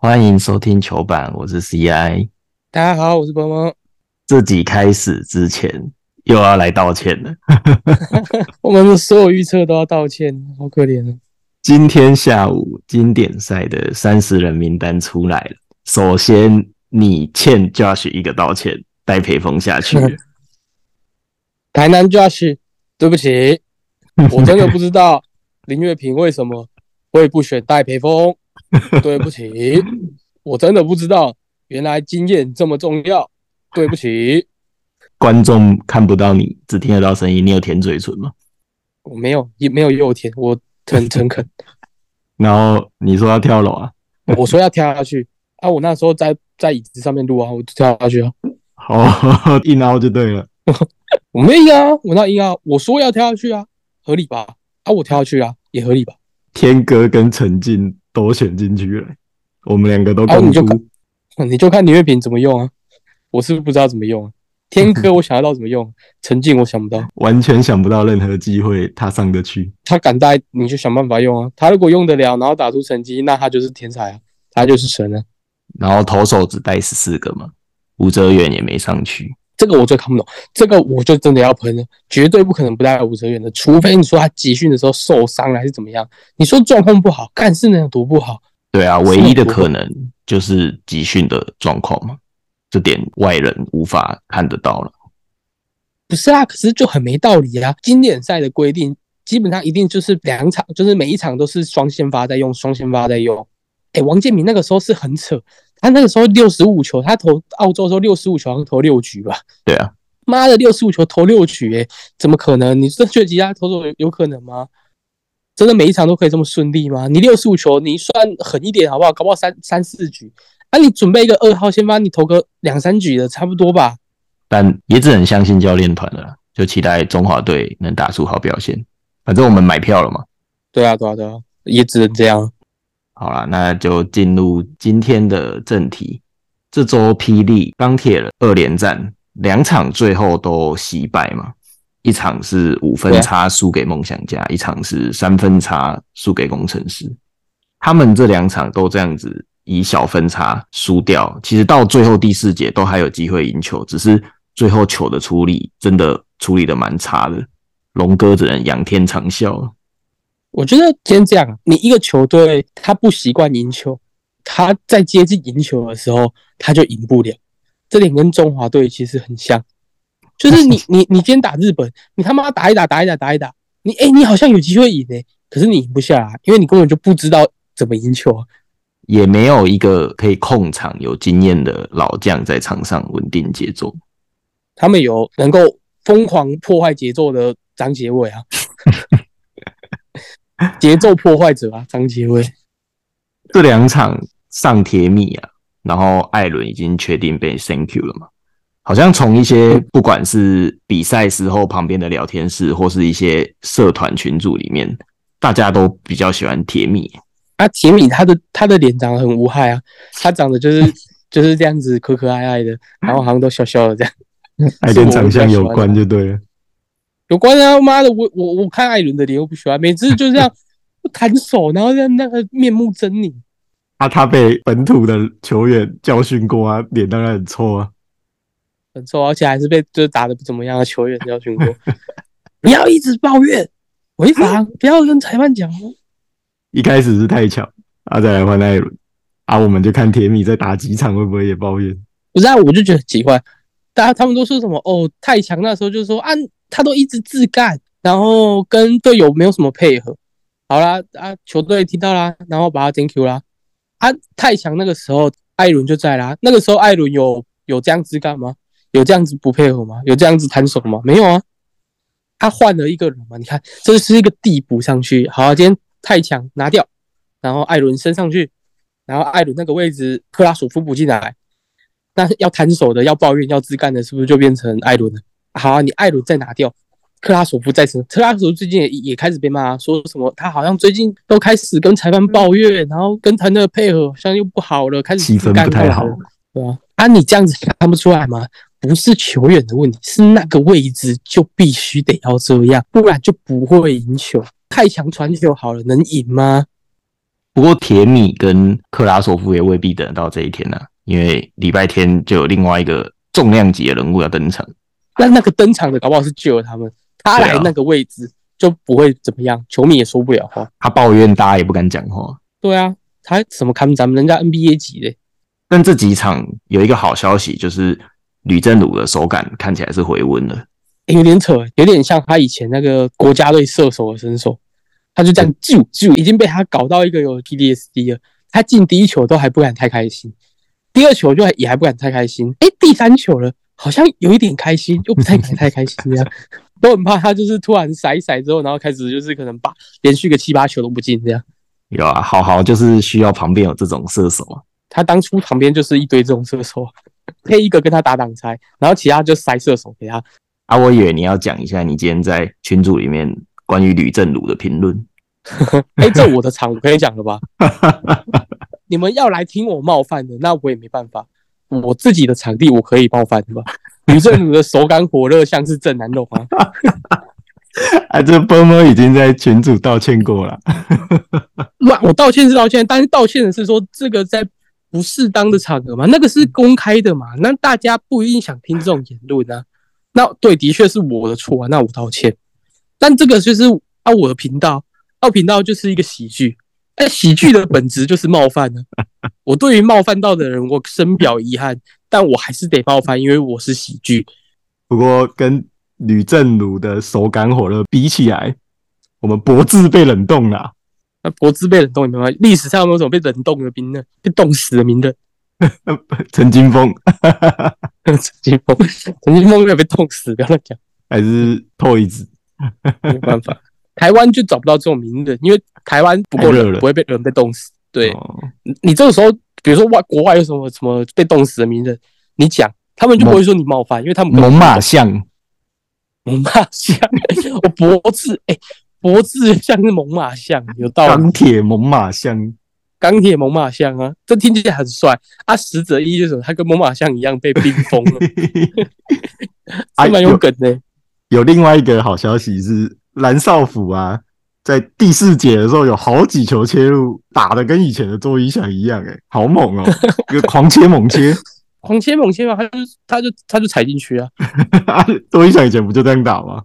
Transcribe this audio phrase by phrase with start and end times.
[0.00, 2.28] 欢迎收听球板，我是 CI。
[2.70, 3.74] 大家好，我是波波。
[4.28, 5.90] 这集开始之前
[6.22, 7.34] 又要来道歉了，
[8.62, 11.18] 我们的所有预测都要道歉，好可怜啊！
[11.62, 15.56] 今天下午经典赛的三十人名单出来了，
[15.86, 19.98] 首先你欠 Josh 一个道歉，带培峰下去。
[21.74, 22.56] 台南 Josh，
[22.96, 23.60] 对不起，
[24.30, 25.20] 我真的不知道
[25.66, 26.68] 林月平为什么
[27.10, 28.36] 会不选戴培峰。
[29.02, 29.82] 对不起，
[30.42, 31.34] 我真的不知道，
[31.68, 33.30] 原来经验这么重要。
[33.74, 34.46] 对不起，
[35.18, 37.44] 观众看不到你，只听得到声音。
[37.44, 38.32] 你有舔嘴唇吗？
[39.02, 41.46] 我没有，也没有又舔，我很 诚恳。
[42.36, 43.92] 然后你说要跳楼啊？
[44.36, 45.26] 我说要跳下去
[45.58, 45.68] 啊！
[45.68, 48.32] 我那时候在在椅子上面录啊，我就跳下去啊。
[48.74, 50.46] 好， 硬凹就对了。
[51.32, 53.66] 我没硬啊，我那硬啊，我说要跳下去啊，
[54.02, 54.46] 合理吧？
[54.84, 56.14] 啊，我跳下去啊，也合理吧？
[56.54, 59.06] 天哥跟陈静都选进去了，
[59.66, 62.68] 我们两个都公布，你就看李月平怎么用啊？
[63.30, 64.32] 我是不是不知道怎么用啊？
[64.70, 69.72] 天哥我想得到怎么用， 陈静我想不到，完全想不到任何机会他上得去。
[69.84, 71.50] 他敢带，你就想办法用啊。
[71.56, 74.18] 他如果用得了，然后打出成绩，那他就是天才啊，
[74.50, 75.22] 他就是神啊。
[75.78, 77.50] 然后投手只带十四个嘛，
[77.98, 80.26] 吴哲远也没上去，这个我最看不懂。
[80.54, 86.08] 这个我就真的要喷了，绝对不可能不带吴哲远的，除非你说他集训的时候受伤了还是怎么样。
[86.36, 88.40] 你说状况不好，干是能有多不好？
[88.70, 89.86] 对啊，唯一的可能
[90.24, 92.16] 就是集训的状况嘛。
[92.70, 94.92] 这点外人无法看得到了，
[96.06, 96.44] 不是啊？
[96.44, 97.74] 可是就很没道理啊！
[97.82, 103.48] 经典赛的规定基本上一定就是两场，就是每一场都是双先发在用，双先发在用。
[103.92, 105.40] 哎，王建民那个时候是很扯，
[105.80, 109.38] 他那个时候六十五球，他投澳洲时候六十五球，好像投六局吧？
[109.64, 109.92] 对啊，
[110.26, 111.86] 妈的，六十五球投六局，哎，
[112.18, 112.80] 怎么可能？
[112.80, 114.66] 你这觉得其他投手有可能吗？
[115.54, 117.08] 真的每一场都可以这么顺利吗？
[117.08, 119.12] 你六十五球，你算狠一点好不好？
[119.12, 120.32] 搞不好三三四局。
[120.70, 123.96] 那你准备一个二号先发，你投个两三局的差不多吧。
[124.48, 128.84] 但也只能相信教练团了，就期待中华队能打出好表现。
[129.24, 130.24] 反正我们买票了嘛。
[130.70, 131.32] 对啊，对啊，对啊，
[131.64, 132.52] 也只能这样。
[133.18, 136.20] 好了，那就进入今天的正题。
[136.70, 141.52] 这周霹雳钢铁人二连战，两场最后都惜败嘛。
[142.02, 147.12] 一场是五分差输给梦想家，一场是三分差输给工程师。
[147.80, 149.44] 他们这两场都这样子。
[149.70, 154.18] 以小分差输掉，其实到最后第四节都还有机会赢球，只是
[154.54, 157.46] 最后球的处理真的处理的蛮差的。
[157.92, 159.70] 龙哥只能仰天长啸。
[160.58, 163.96] 我觉得先这样，你一个球队他不习惯赢球，
[164.42, 167.32] 他在接近赢球的时候他就赢不了。
[167.88, 169.64] 这点跟中华队其实很像，
[170.36, 173.54] 就是你你你今天打日本，你他妈打一打打一打打一打，
[173.84, 177.46] 你哎你好像有机会赢诶，可是你赢不下来，因为你根本就不知道
[177.76, 178.36] 怎么赢球。
[179.06, 183.94] 也没有一个可以控场、有经验的老将在场上稳定节奏。
[184.74, 185.60] 他们有能够
[186.04, 188.42] 疯狂破坏节奏的张杰伟啊，
[190.80, 192.44] 节奏破坏者啊，张杰威。
[193.52, 194.18] 这两场
[194.50, 195.48] 上铁米啊，
[195.82, 198.28] 然后艾伦已经确定被 Thank you 了嘛？
[198.82, 204.96] 好像从一些不管是比赛时候旁边的聊天室，或是一些社团群组里面，
[205.38, 207.10] 大家都比较喜欢铁米。
[207.56, 209.80] 啊，铁米他的他的脸长得很无害啊，
[210.14, 210.82] 他长得就是
[211.30, 214.12] 就是这样子可可爱爱的，然后好像都笑笑的这样，
[214.80, 216.38] 还跟长相有关就对了，
[217.28, 217.80] 有关啊！
[217.80, 220.50] 妈的，我我我看艾伦的脸我不喜欢，每次就这样
[221.12, 223.32] 弹手，然后在那个面目狰狞。
[223.98, 227.90] 啊，他被本土的球员教训过啊，脸当然很臭啊，
[228.94, 231.66] 很臭，而且还是被就是打的不怎么样的球员教训过。
[232.60, 233.68] 不要一直抱怨
[234.16, 235.94] 违法，不要跟裁判讲哦。
[236.70, 237.68] 一开始是太强，
[238.04, 238.96] 啊，再来换艾伦，
[239.44, 241.94] 啊，我们就看铁米再打几场会不会也抱怨？
[242.32, 243.42] 不是啊，我就觉得奇怪，
[243.98, 246.30] 大家他们都说什么哦，太强那时候就说啊，
[246.70, 250.16] 他都一直自干，然后跟队友没有什么配合。
[250.68, 253.42] 好啦，啊，球队听到啦，然后把他 thank you 啦。
[253.98, 258.54] 啊，太强那个时候艾伦就在啦，那个时候艾伦有有这样子干吗？
[258.92, 260.00] 有这样子不配合吗？
[260.04, 261.00] 有这样子弹手吗？
[261.02, 261.42] 没有啊，
[262.38, 265.28] 他换了一个人嘛，你看这是一个递补上去。
[265.28, 265.76] 好，今天。
[266.00, 266.86] 太强拿掉，
[267.40, 268.48] 然后艾伦升上去，
[269.04, 271.34] 然后艾伦那个位置克拉索夫补进来，
[272.18, 275.20] 那要摊手的、要抱怨、要自干的，是不是就变成艾伦了？
[275.54, 276.74] 好啊，你艾伦再拿掉，
[277.20, 286.02] 克拉索夫再升，克拉索夫最近也也开始被骂，说什么他好像最近都开始跟裁判抱怨，然后跟团队的配合好像又不好了，开始气氛不太好，
[286.52, 286.76] 对吧？
[286.96, 288.44] 啊，你这样子看不出来吗？
[288.80, 294.44] 不是球员的问题，是那个位置就必须得要这样，不然就不会赢球。
[294.68, 296.64] 太强传球好了，能赢吗？
[297.54, 304.68] 不过铁米跟克拉索夫也未必等得到这一天呢、因为礼拜天就有另外一个重量级的人物要登场。
[305.18, 306.92] 那那个登场的搞不好是救了他们，
[307.24, 310.70] 他来那个位置就不会怎么样，球迷也说不了话。
[310.78, 312.36] 他抱怨，大家也不敢讲话。
[312.60, 315.14] 对啊，他什么看咱们人家 NBA 级的，
[315.66, 317.98] 但这几场有一个好消息，就是
[318.42, 320.66] 吕正儒的手感看起来是回温了。
[321.06, 324.60] 欸有点扯，有点像他以前那个国家队射手的身手，
[325.14, 328.18] 他就这样就就已经被他搞到一个有 PDSD 了。
[328.50, 330.32] 他进第一球都还不敢太开心，
[330.98, 336.28] 第二球就也还不敢太开心，哎、第三球了好像有一点开心，又不太敢太开心这样，
[336.82, 339.72] 都很怕他就是突然甩一甩之后，然后开始就是可能把
[340.02, 341.40] 连续个七八球都不进这样。
[341.90, 344.60] 有啊，好好就是需要旁边有这种射手啊。
[344.88, 346.84] 他当初旁边就是一堆这种射手，
[347.44, 350.20] 配一个跟他打挡拆，然后其他就塞射手给他。
[350.66, 353.32] 啊，我以为你要讲一下你今天在群组里面
[353.66, 355.06] 关于吕正儒的评论。
[355.94, 357.38] 哎、这我的场我可以讲了吧？
[358.88, 361.26] 你们要来听我冒犯的，那我也没办法。
[361.68, 363.62] 我自己的场地我可以冒犯的吧？
[364.06, 366.48] 吕正儒的手感火热，像是正南龙啊！
[368.08, 370.58] 啊，这波波已经在群主道歉过了。
[371.78, 374.42] 那我道歉是道歉，但是道歉的是说这个在
[374.90, 379.62] 不适当的场合嘛，那个是公开的嘛，那大家不一定想听这种言论啊。
[380.14, 382.34] 那对，的确是我的错啊，那我道歉。
[382.98, 383.64] 但这个就是
[384.04, 384.82] 啊，我的频道，
[385.20, 386.56] 啊，我频道就是一个喜剧，
[386.98, 388.82] 哎，喜剧的本质就是冒犯呢。
[389.44, 394.26] 我对于冒犯到的人，我深表遗憾，但我还是得冒犯，因为我是喜剧。
[394.86, 395.64] 不过跟
[395.96, 398.54] 吕正儒的手感火热比起来，
[399.20, 400.72] 我们脖子被冷冻了。
[401.22, 405.14] 那脖子被冷冻也没关系，历史上有没有什么被冷冻的名人，被冻死的名人？
[406.32, 406.94] 陈金峰
[408.04, 408.76] 陈金峰，
[409.22, 410.78] 陈金峰没有被冻死，不要乱讲。
[411.10, 412.26] 还是 Toys？
[413.02, 413.60] 没办法，
[413.98, 417.72] 台湾就找不到这种名人，因为台湾不够热不会被人被冻死。
[417.90, 418.38] 对、哦。
[418.62, 421.98] 你，你这个时候，比如说外国外有什么什么被冻死的名人，
[422.36, 425.10] 你讲，他们就不会说你冒犯，因为他们猛犸象，
[426.22, 426.96] 猛犸象，
[427.64, 428.56] 我脖子哎，
[429.00, 431.08] 脖子像是猛犸象，有道理。
[431.08, 432.54] 钢铁猛犸象，
[433.00, 435.18] 钢铁猛犸象啊，这听起来很帅。
[435.46, 435.56] 啊。
[435.56, 438.18] 实则一就是他跟猛犸象一样被冰封了，
[439.96, 440.80] 啊 是蛮有梗的、
[441.30, 444.18] 有另外一个好消息是，蓝少辅啊，
[444.64, 449.84] 在第四节的时候有好几球切入，打的跟以前的周一翔一样、欸，好猛哦、
[450.48, 451.34] 狂切猛切。
[451.80, 454.28] 狂切猛切嘛，他就他就他就踩进去啊。
[455.30, 456.62] 周一翔以前不就这样打吗？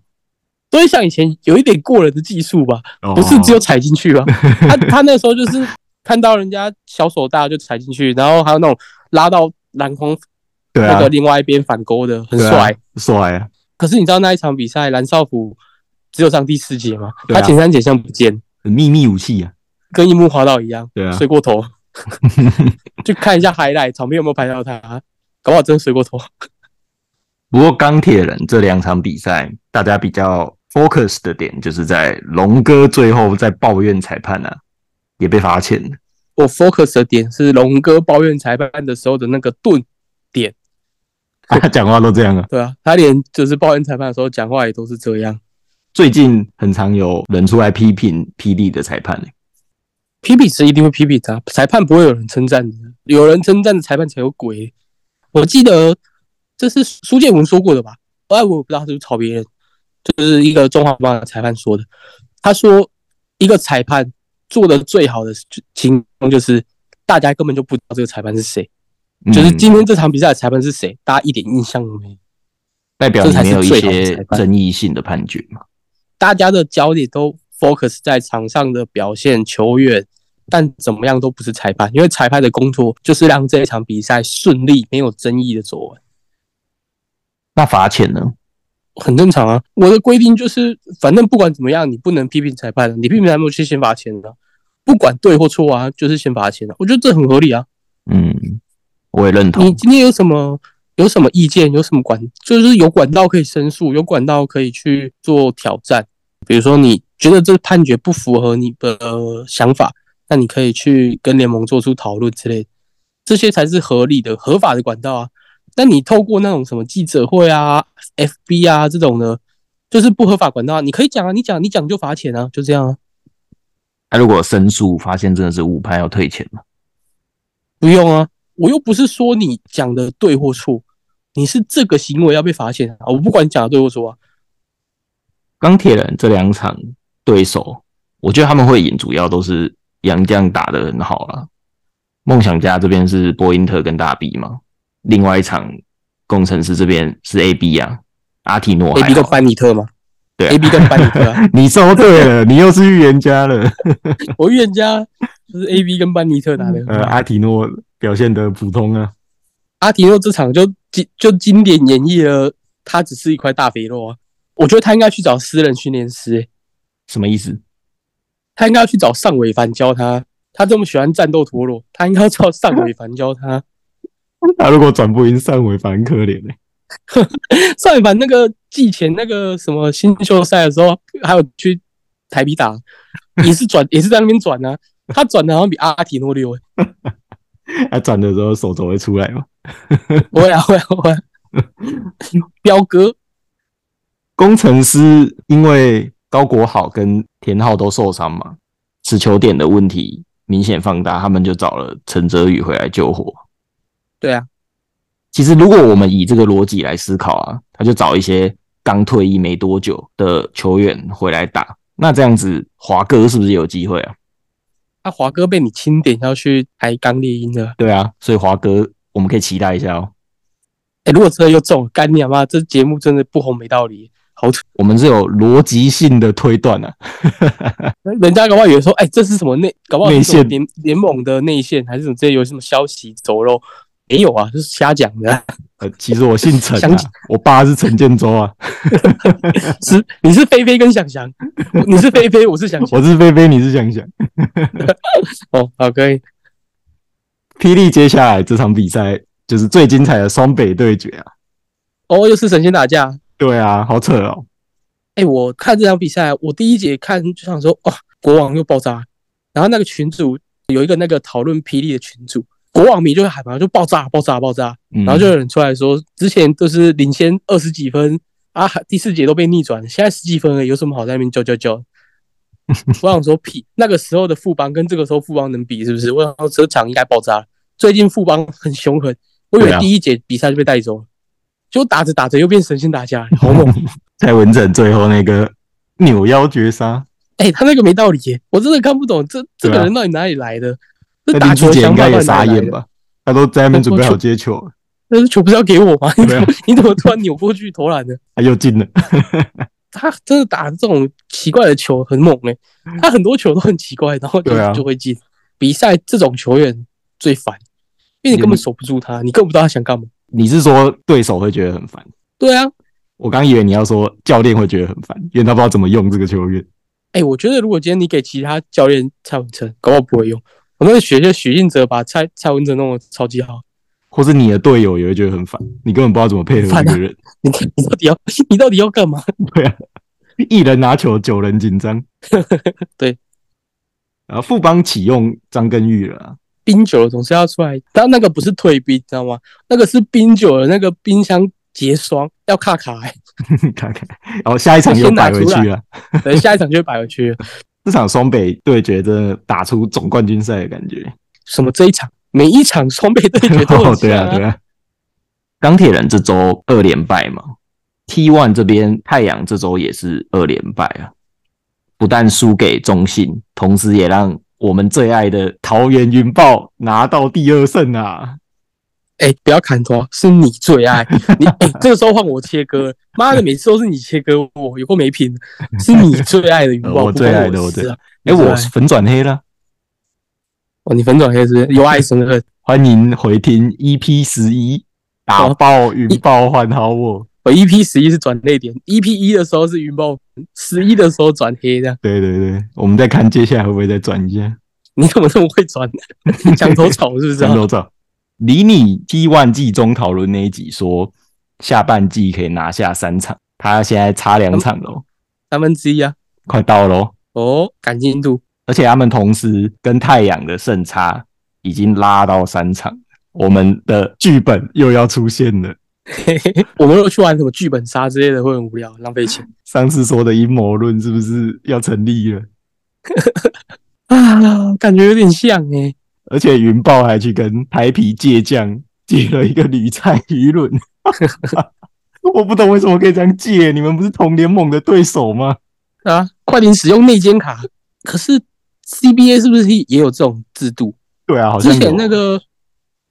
[0.72, 4.26] 所以像以前有一点过人的技术吧，哦不是只有踩进去吧？
[4.62, 5.66] 他他那时候就是
[6.04, 8.76] 看到人家小手大就踩进去，然后还有那种
[9.12, 10.18] 拉到篮筐
[10.74, 12.76] 那个，另外一边反勾的，很帅。
[12.96, 13.48] 帅啊！
[13.78, 15.56] 可是你知道那一场比赛，蓝少辅
[16.14, 17.08] 只有上第四节吗？
[17.08, 19.52] 啊他前三节像不见，秘密武器啊！
[19.92, 21.62] 跟樱木花道一样，对啊睡过头。
[23.06, 24.80] 去看一下 highlight，场边有没有拍到他？
[25.42, 26.18] 搞不好真睡过头。
[27.50, 34.58] 不过钢铁人这两场比赛，大家比较 focus 的点就是在龙哥最后在抱怨裁判啊，
[35.20, 35.90] 也被罚钱了。
[36.36, 39.84] 我 focus 的点是龙哥抱怨裁判的时候的那个顿
[40.32, 40.56] 点，
[41.48, 42.46] 他 讲话都这样啊。
[42.50, 45.40] 对啊，他连就是抱怨裁判的时候讲话也都是这样。
[45.94, 49.34] 最近很常有人出来批评霹雳的裁判、欸，
[50.22, 54.74] 批评是一定会批评他，裁判不会有人称赞的，有人称赞的裁判才有鬼。
[55.32, 55.96] 我记得
[56.58, 57.96] 这是苏建文说过的吧？
[58.30, 59.46] 哎，我不知道是不是抄别人，
[60.04, 61.84] 就是一个中华棒的裁判说的。
[62.42, 62.90] 他说，
[63.38, 64.12] 一个裁判
[64.50, 65.32] 做的最好的
[65.76, 66.64] 情况就是
[67.06, 68.68] 大家根本就不知道这个裁判是谁，
[69.32, 72.18] 就是嗯今天这场比赛的裁判是谁，大家一点印象都没有。
[72.98, 75.62] 代表你没有一些争议性的判决嘛？
[76.24, 80.08] 大家的焦点都 focus 在场上的表现、球员，
[80.48, 86.02] 但怎么样都不是裁判，因为裁判的工作就是让这一场比赛顺利、没有争议的走完，
[87.56, 88.36] 那罚钱呢？
[88.96, 89.62] 很正常啊。
[89.74, 94.34] 我的规定就是，反正不管怎么样，你不能批评裁判，你批评裁判就先罚钱的，
[94.86, 96.74] 不管对或错啊，就是先罚钱的。
[96.80, 97.66] 我觉得这很合理啊。
[98.10, 98.62] 嗯，
[99.12, 99.74] 我也认同你。
[99.74, 100.58] 今天有什么
[100.96, 106.08] 有什么意见，有什么管，就是有管道可以申诉，有管道可以去做挑战。
[106.46, 109.94] 比如说你觉得这个判决不符合你的、呃想法，
[110.30, 112.70] 那你可以去跟联盟做出讨论之类的，
[113.26, 115.30] 这些才是合理的、合法的管道啊。
[115.76, 117.86] 但你透过那种什么记者会啊、
[118.16, 119.40] FB 啊这种的，
[119.90, 120.82] 就是不合法管道啊。
[120.82, 122.98] 你可以讲啊，你讲你讲就罚钱啊，就这样啊，
[124.12, 126.62] 那、如果申诉发现真的是误判，要退钱吗？
[127.80, 128.28] 不用啊。
[128.56, 130.84] 我又不是说你讲的对或错，
[131.34, 133.08] 你是这个行为要被罚钱啊。
[133.08, 134.18] 我不管你讲的对或错啊。
[135.64, 136.78] 钢铁人这两场
[137.24, 137.84] 对手，
[138.20, 141.48] 我觉得他们会赢，主要都是杨将打得很好啊。
[142.26, 144.60] 梦想家这边是波因特跟大 B 嘛，
[145.04, 145.72] 另外一场
[146.28, 148.00] 工程师这边是 AB 啊，
[148.44, 149.86] 阿提诺 A B 跟班尼特吗？
[150.36, 153.64] 对、啊、，A B 跟班尼特啊， 你说对了，你又是预言家了。
[154.38, 155.00] 我预言家
[155.48, 156.84] 就是 A B 跟班尼特打的。
[156.90, 157.66] 呃，阿提诺
[157.98, 159.14] 表现的普通啊，
[159.80, 162.54] 阿提诺这场就经就经典演绎了，
[162.84, 164.18] 他只是一块大肥肉啊。
[164.56, 166.50] 我觉得他应该去找私人训练师、欸，
[167.08, 167.60] 什么意思？
[168.56, 170.24] 他应该要去找尚伟凡教他。
[170.54, 173.64] 他这么喜欢战斗陀螺，他应该要找尚伟凡教他。
[174.60, 176.58] 他如果转不赢尚伟凡，可怜哎、
[177.78, 181.82] 尚伟凡那个季前那个什么新秀赛的时候，还有去
[182.30, 182.78] 台比打，
[183.44, 184.78] 也是转，也是在那边转啊。
[185.08, 186.60] 他转的好像比阿提诺溜、欸，
[187.90, 189.44] 他转的时候手肘会出来吗？
[190.32, 191.18] 会啊会啊会啊！
[192.62, 193.16] 彪哥，
[194.36, 198.56] 工程师因为高国豪跟田浩都受伤嘛，
[199.04, 203.34] 持球点的问题明显放大，他们就找了陈泽宇回来救火。
[204.20, 204.44] 对啊，
[205.32, 214.16] 其实如果我们以这个逻辑来思考啊，他就找一些刚退役没多久的球员回来打，那这样子华哥是不是有机会啊？
[215.04, 217.74] 啊华哥被你钦点要去抬钢猎鹰了。
[217.78, 220.10] 对啊，所以华哥我们可以期待一下哦。
[221.04, 222.46] 哎、如果真的又中了，干你妈！
[222.46, 224.62] 这节目真的不红没道理，好扯。
[224.74, 226.94] 我们是有逻辑性的推断啊，
[228.22, 233.62] 人家搞不好以为说，哎、这是什么内，搞不好是内线联联盟的内线，还是什么之类有什么消息走漏？
[234.10, 235.42] 没有啊，就是瞎讲的啊。
[235.80, 236.98] 呃，其实我姓陈啊，
[237.30, 238.52] 我爸是陈建州啊，
[239.86, 241.32] 是你是菲菲跟想想，
[241.88, 243.00] 你是菲菲，我是想想。
[243.00, 244.04] 我是菲菲，你是想想。
[245.52, 246.22] 哦，好，可以。
[247.60, 251.26] 霹雳接下来这场比赛就是最精彩的双北对决啊！
[252.10, 253.18] 哦，又是神仙打架。
[253.44, 254.46] 对啊，好扯哦。
[255.16, 259.04] 哎、我看这场比赛，我第一节看就想说，哇，国王又爆炸。
[259.54, 264.76] 然后那个群主有一个那个讨论霹雳的群主，国王迷就会喊嘛，就爆炸，爆炸，爆炸。
[264.96, 268.20] 嗯然后就有人出来说，之前都是领先二十几分
[268.54, 271.84] 啊，第四节都被逆转，现在十几分了，有什么好在那边叫叫叫？
[273.04, 276.12] 我想说屁，那个时候的富邦跟这个时候富邦能比是不是？
[276.14, 277.46] 我想说这场应该爆炸。
[277.78, 279.16] 最近富邦很凶狠，
[279.50, 281.06] 我以为第一节比赛就被带走了，
[281.74, 283.66] 结果打着打着又变神仙打架， 好猛！
[284.20, 285.52] 蔡文正最后那个
[285.98, 287.04] 扭腰绝杀，
[287.38, 290.72] 哎、他那个没道理耶，我真的看不懂这这个人到底哪里来的？
[291.26, 292.22] 这那打球应该也？
[292.22, 292.86] 傻眼吧？
[293.26, 294.72] 他都在那边准备好接球了，
[295.08, 296.14] 那球不是要给我吗？
[296.16, 298.14] 你怎么你怎么突然扭过去投篮呢？
[298.36, 298.86] 他又进了。
[299.90, 302.56] 他真的打这种奇怪的球很猛哎、
[303.02, 305.18] 他很多球都很奇怪，然后就、就会进。
[305.58, 306.86] 比赛这种球员
[307.20, 307.58] 最烦，
[308.22, 310.06] 因为你根本守不住他，你根本不知道他想干嘛。
[310.36, 312.04] 你是说对手会觉得很烦？
[312.40, 312.64] 对啊，
[313.18, 316.66] 我刚以为你要说教练会觉得很烦，因为他不知道怎么用这个球员。
[317.12, 320.42] 哎、我觉得如果今天你给其他教练蔡文成，搞不好不会用。
[320.80, 323.62] 我那个学学许晋哲把蔡蔡文成弄得超级好，
[324.10, 327.16] 或是你的队友也会觉得很烦，你根本不知道怎么配合烦啊这个人。
[327.42, 328.18] 你 你到底要
[328.50, 329.24] 你到底要干嘛？
[329.54, 329.76] 对啊，
[330.50, 332.04] 一人拿球，九人紧张。
[332.98, 333.16] 对，
[334.26, 339.38] 然后富邦启用张根玉了啊，冰酒总是要出来，但那个不是退冰，知道吗？
[339.68, 343.14] 那个是冰酒的那个冰箱结霜，要卡卡、欸，
[343.76, 344.08] 看看，
[344.44, 345.80] 然后下一场又摆回去了。
[346.24, 347.38] 等下一场就会摆回去了。
[347.84, 351.06] 这场双北对决真的打出总冠军赛的感觉。
[351.46, 354.56] 什么这一场，每一场双北对决都 对啊，对啊。
[355.60, 357.44] 钢铁人这周二连败嘛
[358.08, 361.12] ，T One 这边太阳这周也是二连败啊，
[361.98, 368.38] 不但输给中信，同时也让我们最爱的桃园云豹拿到第二胜啊！
[369.18, 371.06] 哎、不要砍头，是你最爱
[371.38, 371.46] 你。
[371.46, 375.36] 哎、这个时候换我切割了，妈的，每次都是你切割我，有过没品。
[375.80, 377.62] 是你最爱的云豹， 我最爱的。
[377.62, 379.42] 我最哎、我粉转黑了，
[380.86, 382.42] 哦，你粉转黑是不是由爱生恨。
[382.66, 384.86] 欢迎回听 EP 十一，
[385.26, 387.28] 打哦爆云豹换好我。
[387.44, 390.18] 我 EP 十一是转泪点，EP 一的时候是云豹，
[390.56, 391.98] 十一的时候转黑这样。
[392.02, 394.58] 对对对，我们再看接下来会不会再转一下。
[394.96, 395.90] 你怎么这么会转？
[396.56, 397.48] 墙头草是不是啊？
[397.48, 397.92] 真都照。
[398.38, 401.12] 离你 T one 季中讨论那一集说，
[401.60, 405.04] 下半季可以拿下三场，他现在差两场喽，
[405.50, 406.14] 三分之一啊。
[406.48, 407.12] 快到喽。
[407.34, 408.42] 哦，赶进度。
[408.66, 411.26] 而且他们同时跟太阳的胜差
[411.62, 412.98] 已经拉到三场，
[413.34, 415.76] 我们的剧本又要出现了。
[416.06, 422.42] 嘿嘿嘿我们如果去玩什么剧本杀之类的，会很无聊，浪费钱 上次说的阴谋论是不是要成立了？
[424.08, 425.94] 啊，感觉有点像哎、
[426.26, 430.70] 而且云豹还去跟台皮借将借了一个铝菜舆论，
[432.34, 435.58] 我不懂为什么可以这样借，你们不是同联盟的对手吗？
[436.04, 437.62] 啊，快点使用内奸卡。
[438.04, 438.42] 可是
[438.86, 440.94] CBA 是不是也有这种制度？
[441.26, 442.42] 对啊，好像之前那个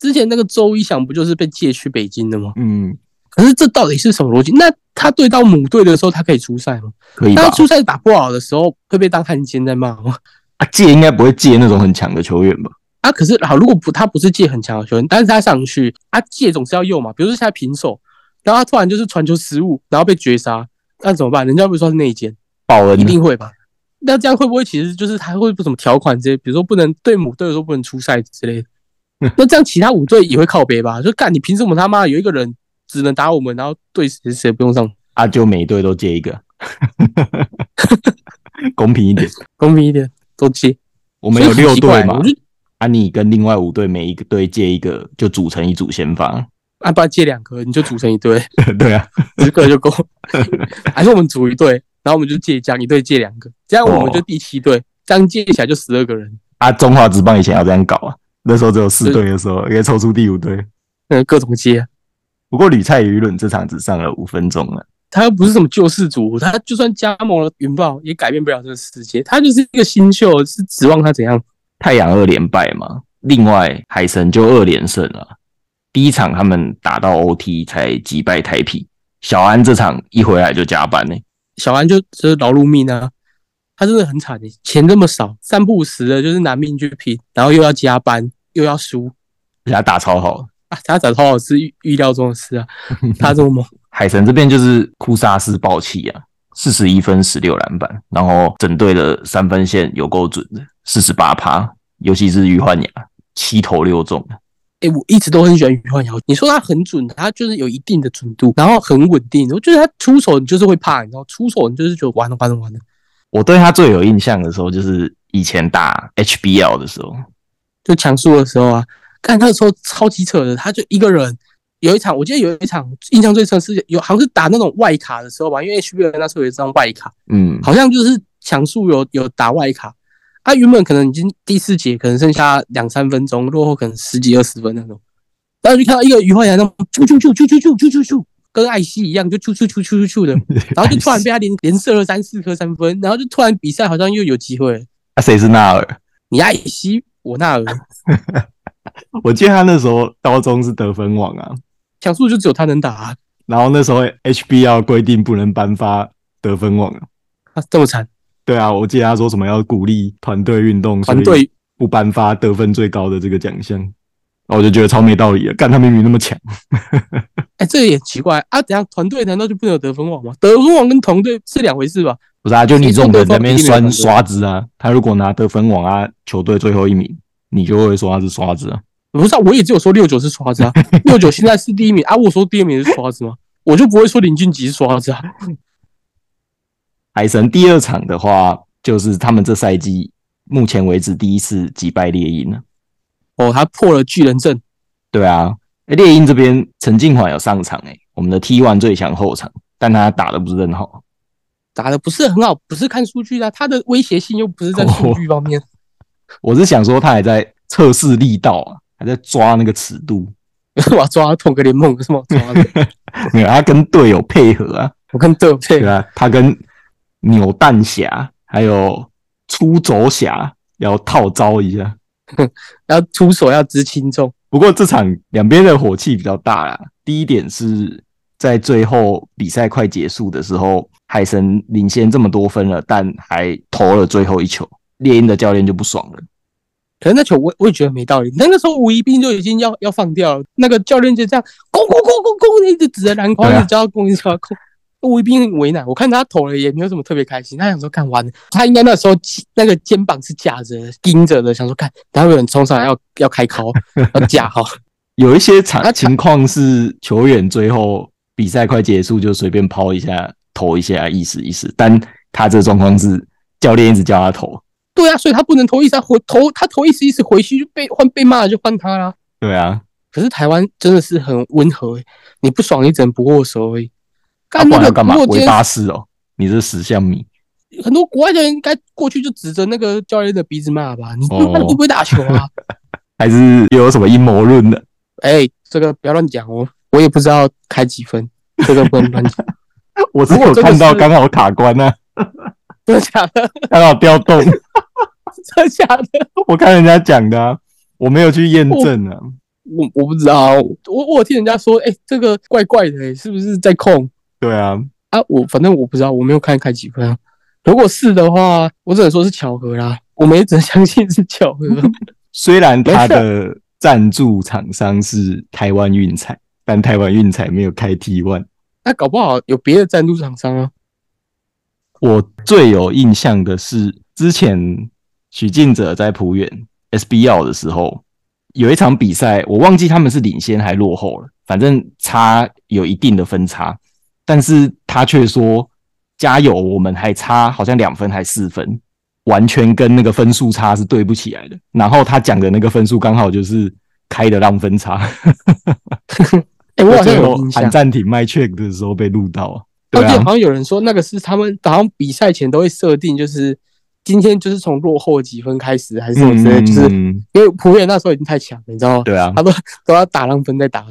[0.02, 2.52] 之前那个周一翔不就是被借去北京的吗？
[2.56, 2.99] 嗯，
[3.30, 4.50] 可是这到底是什么逻辑？
[4.56, 6.90] 那他对到母队的时候，他可以出赛吗？
[7.14, 7.49] 可以他？
[7.50, 10.16] 出赛打不好的时候，会被当汉奸在骂吗？
[10.56, 12.73] 啊，借应该不会借那种很强的球员吧？
[13.02, 17.12] 啊，可是好，如果不他不是借很强的球员，但是他上去，啊借总是要用嘛。
[17.12, 18.00] 比如说现在平手，
[18.42, 20.66] 然后他突然就是传球失误，然后被绝杀，
[21.04, 21.47] 那怎么办？
[21.47, 22.37] 人家会不会说是内奸？
[22.66, 23.52] 报恩一定会吧？
[24.00, 28.68] 那这样会不会其实就是他会不怎么条款这些，比如说不能对母队的时候不能出赛之类的？
[29.38, 31.00] 那这样其他五队也会靠背吧？
[31.00, 32.55] 就干你凭什么他妈有一个人
[32.88, 34.91] 只能打我们，然后对谁谁不用上？
[35.14, 36.41] 啊，就每队都借一个，
[38.75, 39.29] 公平一点。
[39.57, 40.76] 公平一点，都借。
[41.21, 42.21] 我们有六队嘛
[42.79, 46.45] 啊，你跟另外五队每一个队借一个，就组成一组先发。
[46.79, 48.43] 啊，不然借两个，你就组成一队，
[48.79, 49.88] 对啊，一个就够。
[50.95, 60.64] 还是我们组一队，然后我们就借这样一队借两个，这样我们就第七队，这样借起来就十二个人，啊，中华职棒以前要这样搞啊，那时候只有四队的时候，也抽出第五队。
[61.08, 61.87] 嗯，各种接。
[62.49, 69.22] 不过吕蔡舆论这场只上了五分钟了，他又不是什么救世主，他就算加盟了云豹，也改变不了这个世界。
[69.22, 71.40] 他就是一个新秀，是指望他怎样？
[71.78, 75.37] 太阳二连败嘛，另外海神就二连胜了。
[75.92, 78.87] 第一场他们打到 OT 才击败台啤，
[79.20, 81.14] 小安这场一回来就加班呢、
[81.56, 83.11] 小安就就是劳碌命啊，
[83.83, 89.11] 他真的很惨的，钱这么少，三不五时的就是拿命去拼，然后又要加班，又要输
[89.65, 90.47] 而且他打超好。
[90.69, 90.79] 啊！
[90.85, 92.67] 他打超好是预预料中的事啊，
[93.19, 96.23] 他这么猛，海神这边就是库萨斯暴气啊，
[96.55, 102.89] 四十一分十六篮板，然后整队的三分线有够准的，四十八趴，尤其是于焕雅
[103.35, 104.27] 七投六中，
[104.81, 106.19] 哎、我一直都很喜欢于焕尧。
[106.27, 109.47] 你说他很准，他就是有一定的准度，然后很稳定。
[109.51, 112.79] 我觉得他出手你就是会怕，你知道，出手你就是觉得完了完了完了，
[113.33, 117.17] 我对他最有印象的时候就是以前打 HBL 的时候，
[117.83, 118.85] 就强速的时候啊，
[119.21, 121.37] 看那个时候超级扯的，他就一个人。
[121.81, 129.92] 有一场，我记得有一场印象最深是有好像是打那种外卡的时候吧，因为 HBL 那时候有一张外卡，嗯，好像就是强速有有打外卡，
[130.45, 135.01] 啊，原本可能已经第四节可能剩下两三分钟，落后可能十几二十分那种，
[135.61, 140.35] 然后就看到一个余焕阳那种啾啾啾啾啾啾啾啾啾，跟艾希一样就出出出出出出的，
[140.77, 144.73] 然后就突然被他连连射了三四颗三分，然后就突然比赛好像又有机会。
[144.73, 144.85] 那，
[145.15, 146.01] 啊谁是纳尔？
[146.29, 147.65] 你艾希我纳尔，
[149.25, 151.55] 我记得他那时候高中是得分王啊，
[152.01, 156.09] 强速就只有他能打、啊，然后那时候 HBL 规定不能颁发
[156.41, 157.01] 得分王啊。
[157.55, 158.07] 啊这么惨，
[158.45, 161.51] 对啊，我记得他说什么要鼓励团队运动，团队。
[161.79, 163.93] 不颁发得分最高的这个奖项，
[164.57, 165.55] 我就觉得超没道理了。
[165.55, 166.38] 干他明明那么强，
[167.59, 170.33] 哎、这也奇怪啊，怎样团队难道就不能有得分王吗？
[170.41, 172.17] 得分王跟团队是两回事吧？
[172.43, 172.67] 不是啊？
[172.67, 177.19] 就你这种人在那边酸谁说得分一定没有刷子啊，他如果拿得分王啊，球队最后一名，
[177.51, 178.81] 你就会说他是刷子啊。
[179.12, 180.73] 不是、啊，我也只有说六九是刷子啊，
[181.05, 183.35] 六九现在是第一名啊，我说第二名是刷子吗？
[183.65, 185.23] 我就不会说林俊杰是刷子啊。
[187.15, 190.11] 海神第二场的话，就是他们这赛季
[190.45, 192.61] 目前为止第一次击败猎鹰了。
[193.48, 194.61] 哦，他破了巨人阵，
[195.11, 195.52] 对啊，
[195.87, 201.02] 诶猎鹰这边陈敬缓有上场诶、我们的 T one 最强后场，但他打的不是很好。
[201.74, 205.62] 打的不是很好，不是看数据啊，他的威胁性又不是在数据方面。
[206.42, 210.31] 我 是想说他还在测试力道啊，还在抓那个尺度。
[210.92, 212.88] 我要抓同个联盟有什么好抓的？
[213.33, 216.55] 没有，他跟队友配合啊，我跟队友配合啊，他跟
[217.20, 219.11] 扭蛋侠还有
[219.48, 221.96] 出走侠要套招一下。
[222.88, 224.33] 要出手要知轻重。
[224.49, 226.79] 不过这场两边的火气比较大啦。
[227.05, 228.03] 第一点是
[228.38, 234.68] 在最后比赛快结束的时候，海神领先这么多分了，但还投了最后一球，
[234.99, 236.18] 猎鹰的教练就不爽了。
[237.01, 244.57] 可是那球我我也觉得没道理，那个时候吴一斌就已经要要放掉了，那个教练就这样攻攻攻攻攻，一直指着篮筐，一直叫他攻，一直叫他攻。
[245.03, 249.15] 吴一斌很为难，我看他投了也没有什么特别开心，他想说干完了，他应该那时候
[249.55, 253.65] 那个肩膀是架着盯着的，想说看，待会有人冲上来要要开敲，
[254.15, 254.65] 要 架好。
[255.17, 261.73] 有一些场他情况是球员最后比赛快结束就随便抛一下、投一下，意思意思。
[261.77, 262.01] 但
[262.33, 263.23] 他这状况是
[263.61, 264.59] 教练一直叫他投，
[264.95, 269.12] 对啊，所以他不能投一次，他回投他投一时一时回去就被换被骂了就换他啦。
[269.41, 272.05] 对啊，可是台湾真的是很温和、欸，
[272.41, 273.91] 你不爽你只能不握手而已。
[274.53, 275.15] 他干那个干嘛？
[275.15, 276.05] 维如果今天巴士哦，
[276.37, 277.25] 你是十项迷，
[277.83, 281.15] 很多国外的人应该过去就指着那个教练的鼻子骂吧？
[281.19, 282.47] 你哦那你会不会打球啊？
[283.19, 284.83] 还是有什么阴谋论的？
[285.23, 288.29] 哎、这个不要乱讲哦，我也不知道开几分，
[288.67, 289.47] 这个不能乱讲，
[290.12, 291.95] 我是有看到是刚好卡关啊，
[292.85, 293.51] 真的假的？
[293.71, 294.43] 刚好调动。
[295.55, 296.07] 真的假的？
[296.47, 297.57] 我看人家讲的啊，
[297.97, 299.17] 我没有去验证啊。
[299.65, 300.55] 我我不知道，
[300.87, 304.09] 我我听人家说，哎、这个怪怪的、欸，是不是在控
[304.42, 304.76] 对啊，
[305.11, 305.20] 啊？
[305.28, 307.16] 我反正我不知道，我没有看开几分啊。
[307.62, 311.64] 如果是的话，我只能说是巧合啦，我们也只能相信是巧合。
[312.33, 318.46] 虽然他的赞助厂商是台湾运彩，但台湾运彩没有开 T One。
[318.83, 320.70] 那搞不好有别的赞助厂商啊。
[322.00, 324.90] 我最有印象的是之前
[325.31, 326.50] 许晋哲在浦远
[326.90, 328.02] SBL 的时候，
[328.55, 333.78] 有一场比赛，我忘记他们是领先还落后了，反正差有一定的分差，
[334.33, 335.68] 但是他却说
[336.16, 338.81] 加油，我们还差好像两分还四分，
[339.25, 341.59] 完全跟那个分数差是对不起来的。
[341.73, 343.71] 然后他讲的那个分数刚好就是
[344.09, 345.07] 开的让分差，
[346.77, 349.61] 哎、我好像有印象按，暂停卖 check 的时候被录到啊。
[349.90, 353.59] 对啊，好像有人说那个是他们好像比赛前都会设定，就是
[354.03, 359.03] 今天就是从落后几分开始，还是什么之类，就是嗯因为普远那时候已经太强了，你知道吗？
[359.05, 359.53] 对啊他，都
[359.85, 360.87] 都要打让分再打。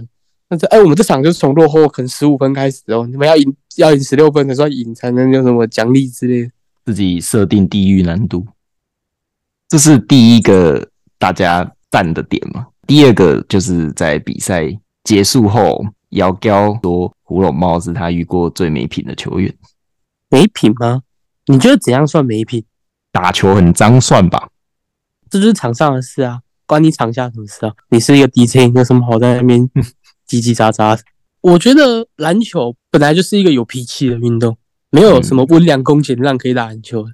[0.52, 6.52] 但是哎、我们这场就是从落后可能十五分开始哦，你们要赢要赢十六分的时候赢才能有什么奖励之类的。
[6.84, 8.46] 自己设定地狱难度，
[9.70, 12.68] 这是第一个大家赞的点嘛。
[12.86, 14.68] 第二个就是在比赛
[15.06, 19.56] 结束后，姚彪说胡龙茂是他遇过最没品的球员，
[20.30, 21.02] 没品吗？
[21.46, 22.62] 你觉得怎样算没品？
[23.14, 24.50] 打球很脏算吧？
[25.30, 27.72] 这就是场上的事啊，关你场下什么事啊？
[27.88, 29.70] 你是一个 DJ，你有什么好在那边
[30.32, 31.00] 叽叽喳喳？
[31.42, 34.56] 我觉得篮球本来就是一个有脾气的运动，
[34.92, 37.10] 没有什么温良恭俭让可以打篮球的。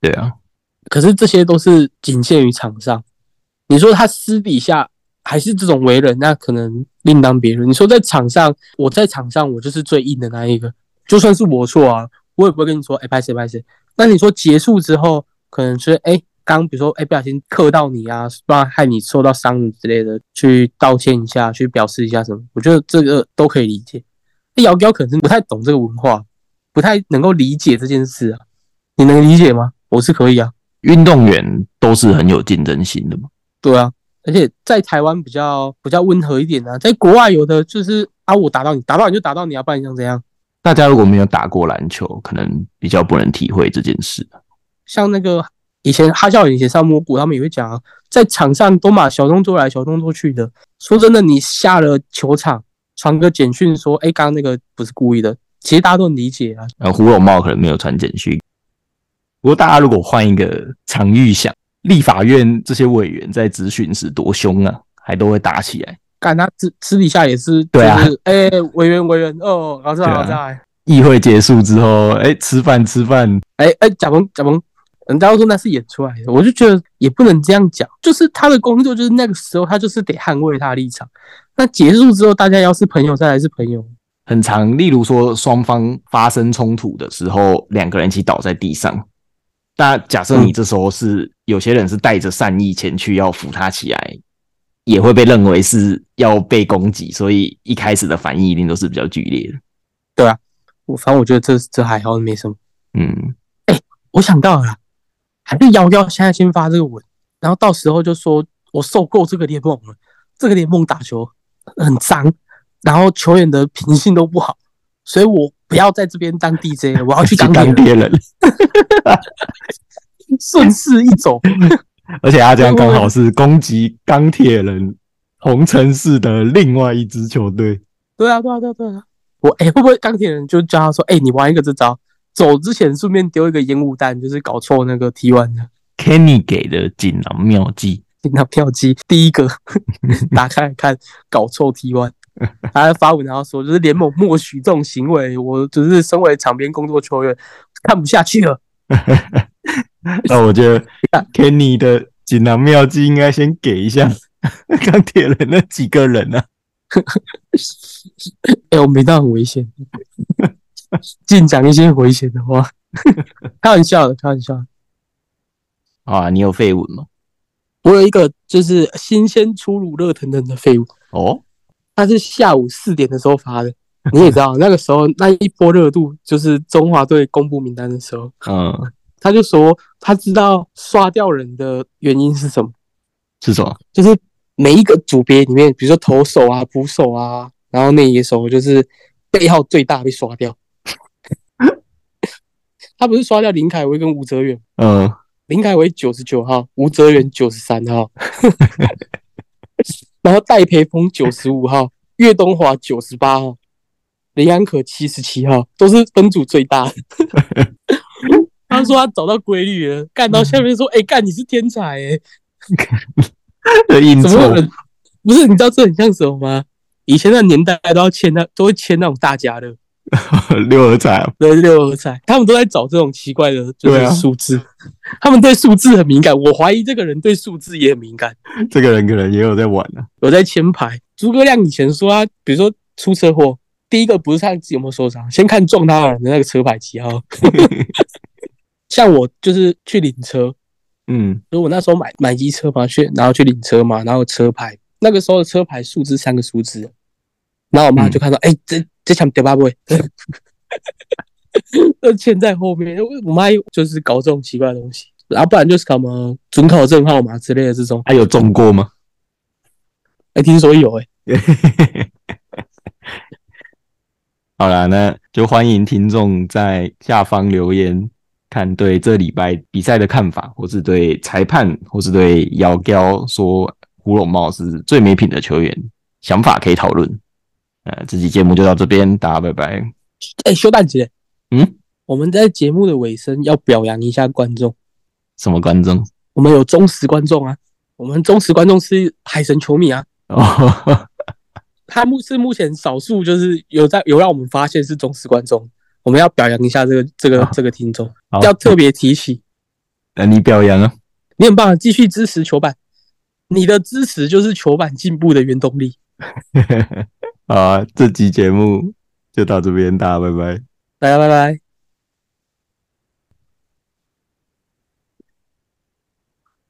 [0.00, 0.32] 对啊，
[0.88, 3.02] 可是这些都是仅限于场上。
[3.68, 4.88] 你说他私底下
[5.22, 7.68] 还是这种为人，那可能另当别论。
[7.68, 10.72] 你说在场上，我在场上我就是最硬的那一个，
[11.08, 13.64] 就算是我错啊，我也不会跟你说，哎、拍谁拍谁。
[13.96, 24.04] 那你说结束之后，可能是哎，刚、比如说哎、不小心磕到你啊，不然害你受到伤之类的，去道歉一下，去表示一下什么，我觉得这个都可以理解。
[24.54, 26.22] 那姚彪可能是不太懂这个文化，
[26.72, 28.38] 不太能够理解这件事啊。
[28.96, 29.72] 你能理解吗？
[29.88, 30.52] 我是可以啊。
[30.82, 33.28] 运动员都是很有竞争心的嘛。
[33.60, 33.90] 对啊，
[34.24, 40.22] 而且在台湾比较比较温和一点啊，在国外有的就是啊，我打到你，打到你就打到你啊，不然你想怎样？
[40.62, 44.26] 大家如果没有打过篮球，可能比较不能体会这件事。
[44.86, 45.44] 像那个
[45.84, 47.78] 以前哈笑以前上摸骨，他们也会讲啊，
[48.10, 50.50] 在场上都嘛小动作来小动作去的。
[50.80, 52.64] 说真的，你下了球场
[52.96, 56.66] 传个简讯说，哎，刚刚那个不是故意的，其实大家都能理解啊。
[56.78, 58.40] 呃，胡龙茂可能没有传简讯。
[59.40, 65.98] 不过大家如果换一个场域想，立法院这些委员在质询时多凶啊，还都会打起来。
[66.18, 74.62] 干他私私底下也是，对啊就是，哎，委员委员，哦，好在好在，议会结束之后，哎、吃饭吃饭，哎哎，贾鹏贾鹏，
[75.06, 81.08] 人家都说那是演出来的，我就觉得也不能这样讲，就是他的工作就是那个时候他就是得捍卫他的立场。
[81.56, 83.86] 那结束之后，大家要是朋友再来是朋友，
[84.26, 84.76] 很长。
[84.76, 89.06] 例如说，双方发生冲突的时候，两个人一起倒在地上。
[89.76, 94.18] 那假设你这时候是、有些人是带着善意前去要扶他起来，
[94.84, 99.52] 也会被认为是要被攻击，所以一开始的反应一定都是比较剧烈
[100.16, 100.38] 的。
[100.86, 102.54] 我反正我觉得这这还好，没什么。
[102.98, 103.34] 嗯，
[103.66, 104.76] 哎我想到了啦，
[105.44, 107.02] 还是幺幺现在先发这个文，
[107.40, 109.94] 然后到时候就说我受够这个联盟了，
[110.38, 111.28] 这个联盟打球
[111.76, 112.32] 很脏，
[112.82, 114.56] 然后球员的品性都不好，
[115.04, 118.10] 所以我不要在这边当 DJ 了，我要去当钢钢铁人，
[120.40, 121.40] 顺势一走。
[122.20, 124.94] 而且他这样刚好是攻击钢铁人
[125.38, 127.80] 红城市的另外一支球队。
[128.16, 129.02] 对啊，对啊，对啊，对啊。
[129.40, 131.98] 我哎、会不会钢铁人就叫他说，哎、你玩一个这招，
[132.34, 139.48] 走之前顺便丢一个烟雾弹，就是搞错那个 T one 的 Kenny 给的锦囊妙计，那票机，第一个
[140.34, 140.98] 打开来看，
[141.30, 142.10] 搞错 T one。
[142.72, 147.36] 他还发文然后说，就是联盟默许这种行为，我只是身为场边工作球员
[147.84, 148.60] 看不下去了。
[150.24, 150.84] 那我觉得
[151.32, 154.10] Kenny 的锦囊妙计应该先给一下
[154.84, 156.44] 钢铁人那几个人啊。
[158.70, 159.72] 哎、我没到很危险，
[161.26, 162.68] 尽讲一些危险的话，
[163.60, 164.66] 开玩笑的，开玩笑的。
[166.04, 167.06] 啊，你有绯闻吗？
[167.82, 171.42] 我有一个就是新鲜出炉、热腾腾的废物，哦，
[171.94, 173.72] 他是下午四点的时候发的。
[174.12, 178.72] 你也知道， 那个时候那一波热度就是中华队公布名单的时候，嗯，
[179.18, 182.70] 他就说他知道刷掉人的原因是什么，
[183.40, 183.74] 是什么？
[183.92, 184.14] 就是
[184.56, 188.86] 每一个组别里面，比如说投手啊、捕手啊，然后内野手就是
[189.30, 190.54] 背号最大被刷掉。
[193.04, 195.12] 他不是刷掉林凯威跟吴哲远，嗯，
[195.48, 198.10] 林凯威九十九号，吴哲远九十三号，
[200.22, 203.58] 然后戴培峰九十五号，岳东华九十八号，
[204.32, 206.94] 林安可七十七号，都是分组最大的。
[208.70, 212.18] 他说他找到规律了，干到下面说，哎、干你是天才 哎、
[214.22, 214.66] 怎么有人
[215.22, 215.46] 不是？
[215.46, 216.64] 你知道这很像什么吗？
[217.04, 219.76] 以前的年代都要签那，都会签那种大家乐，
[220.68, 223.74] 六合彩啊，对六合彩，他们都在找这种奇怪的，
[224.14, 224.60] 数字。
[225.20, 228.36] 他们对数字很敏感，我怀疑这个人对数字也很敏感。
[228.70, 230.06] 这个人可能也有在玩啊。
[230.20, 231.00] 有在签牌。
[231.16, 237.22] 诸葛亮以前说啊，比如说出车祸，第一个不是看自己有没有受伤，先看撞他的人的那个车牌几号。
[238.90, 240.54] 像我就是去领车，
[241.06, 246.92] 嗯，所以我那时候买买机车嘛，去然后去领车嘛，然后车牌那个时候的车牌数字三个数字，
[247.70, 249.76] 然后我妈就看到，哎、这这抢掉八位，
[252.00, 252.96] 都欠在后面。
[253.24, 258.02] 我妈就是搞这种奇怪的东西，然后不然就是搞什么准考证号码之类的这种。
[258.06, 258.90] 还有中过吗？
[260.34, 261.06] 哎、听说有哎、
[264.58, 268.10] 好了，那就欢迎听众在下方留言，
[268.50, 275.90] 看对这礼拜比赛的看法，或是对裁判，或是对姚彪说胡龙茂是最没品的球员，
[276.20, 277.20] 想法可以讨论。
[277.84, 279.84] 呃，这期节目就到这边，大家拜拜。
[280.44, 281.10] 哎、修蛋姐，
[281.50, 281.74] 嗯，
[282.06, 284.74] 我们在节目的尾声要表扬一下观众，
[285.36, 286.02] 什么观众？
[286.32, 287.56] 我们有忠实观众啊，
[287.96, 291.08] 我们忠实观众是海神球迷啊，哦，
[291.86, 295.68] 他目是目前少数就是有在有让我们发现是忠实观众，
[296.02, 298.10] 我们要表扬一下这个这个好这个听众，
[298.42, 299.42] 要特别提起，
[300.14, 300.94] 那你表扬啊。
[301.36, 302.76] 你很棒，继续支持球板，
[303.48, 305.96] 你的支持就是球板进步的原动力。
[307.46, 308.94] 好啊，这集节目
[309.32, 310.62] 就到这边，大家拜拜。
[310.98, 311.63] 大家拜拜。